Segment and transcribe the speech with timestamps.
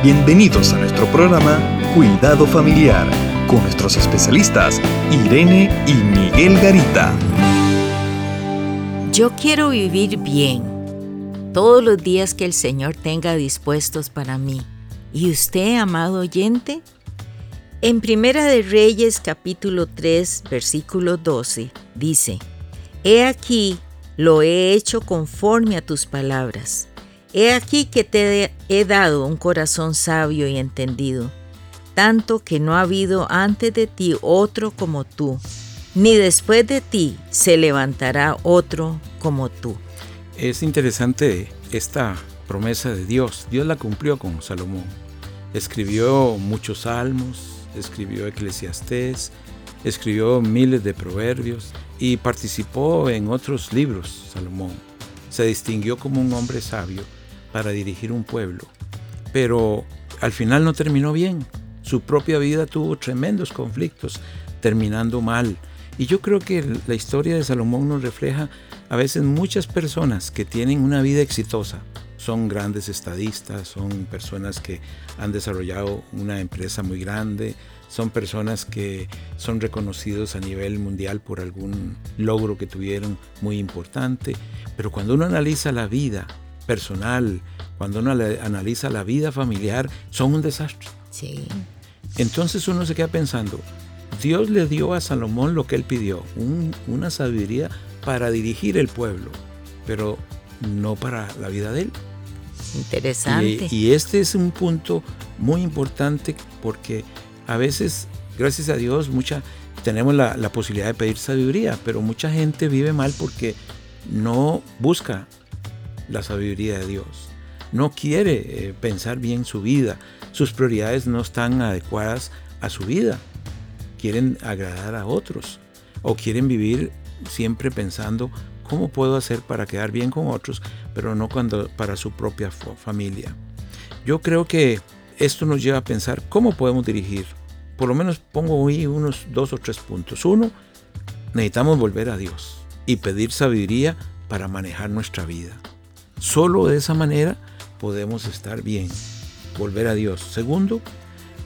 [0.00, 1.58] Bienvenidos a nuestro programa
[1.92, 3.04] Cuidado Familiar
[3.48, 4.80] con nuestros especialistas
[5.10, 7.12] Irene y Miguel Garita.
[9.12, 14.62] Yo quiero vivir bien todos los días que el Señor tenga dispuestos para mí.
[15.12, 16.80] ¿Y usted, amado oyente?
[17.80, 22.38] En Primera de Reyes capítulo 3 versículo 12 dice,
[23.02, 23.80] He aquí,
[24.16, 26.87] lo he hecho conforme a tus palabras.
[27.34, 31.30] He aquí que te he dado un corazón sabio y entendido,
[31.94, 35.38] tanto que no ha habido antes de ti otro como tú,
[35.94, 39.76] ni después de ti se levantará otro como tú.
[40.38, 43.46] Es interesante esta promesa de Dios.
[43.50, 44.84] Dios la cumplió con Salomón.
[45.52, 49.32] Escribió muchos salmos, escribió Eclesiastés,
[49.84, 54.72] escribió miles de proverbios y participó en otros libros, Salomón.
[55.28, 57.02] Se distinguió como un hombre sabio
[57.52, 58.64] para dirigir un pueblo,
[59.32, 59.84] pero
[60.20, 61.46] al final no terminó bien.
[61.82, 64.20] Su propia vida tuvo tremendos conflictos,
[64.60, 65.56] terminando mal.
[65.96, 68.50] Y yo creo que la historia de Salomón nos refleja
[68.88, 71.80] a veces muchas personas que tienen una vida exitosa,
[72.18, 74.80] son grandes estadistas, son personas que
[75.18, 77.54] han desarrollado una empresa muy grande,
[77.88, 84.36] son personas que son reconocidos a nivel mundial por algún logro que tuvieron muy importante,
[84.76, 86.26] pero cuando uno analiza la vida
[86.68, 87.40] personal,
[87.78, 90.86] cuando uno analiza la vida familiar, son un desastre.
[91.10, 91.46] Sí.
[92.18, 93.58] Entonces uno se queda pensando,
[94.22, 96.22] Dios le dio a Salomón lo que él pidió,
[96.86, 97.70] una sabiduría
[98.04, 99.30] para dirigir el pueblo,
[99.86, 100.18] pero
[100.60, 101.92] no para la vida de él.
[102.76, 103.68] Interesante.
[103.70, 105.02] Y, este es un punto
[105.38, 107.02] muy importante porque
[107.46, 108.08] a veces,
[108.38, 109.42] gracias a Dios, mucha,
[109.84, 113.54] tenemos la, posibilidad de pedir sabiduría, pero mucha gente vive mal porque
[114.10, 115.26] no busca
[116.08, 117.28] la sabiduría de Dios.
[117.72, 118.34] No quiere
[118.68, 119.98] eh, pensar bien su vida.
[120.32, 123.18] Sus prioridades no están adecuadas a su vida.
[124.00, 125.60] Quieren agradar a otros
[126.02, 126.92] o quieren vivir
[127.28, 128.30] siempre pensando
[128.62, 130.62] cómo puedo hacer para quedar bien con otros,
[130.94, 133.34] pero no cuando, para su propia familia.
[134.06, 134.80] Yo creo que
[135.18, 137.26] esto nos lleva a pensar cómo podemos dirigir.
[137.76, 140.24] Por lo menos pongo hoy unos dos o tres puntos.
[140.24, 140.50] Uno,
[141.34, 143.96] necesitamos volver a Dios y pedir sabiduría
[144.28, 145.56] para manejar nuestra vida.
[146.18, 147.36] Solo de esa manera
[147.80, 148.88] podemos estar bien,
[149.56, 150.20] volver a Dios.
[150.20, 150.80] Segundo,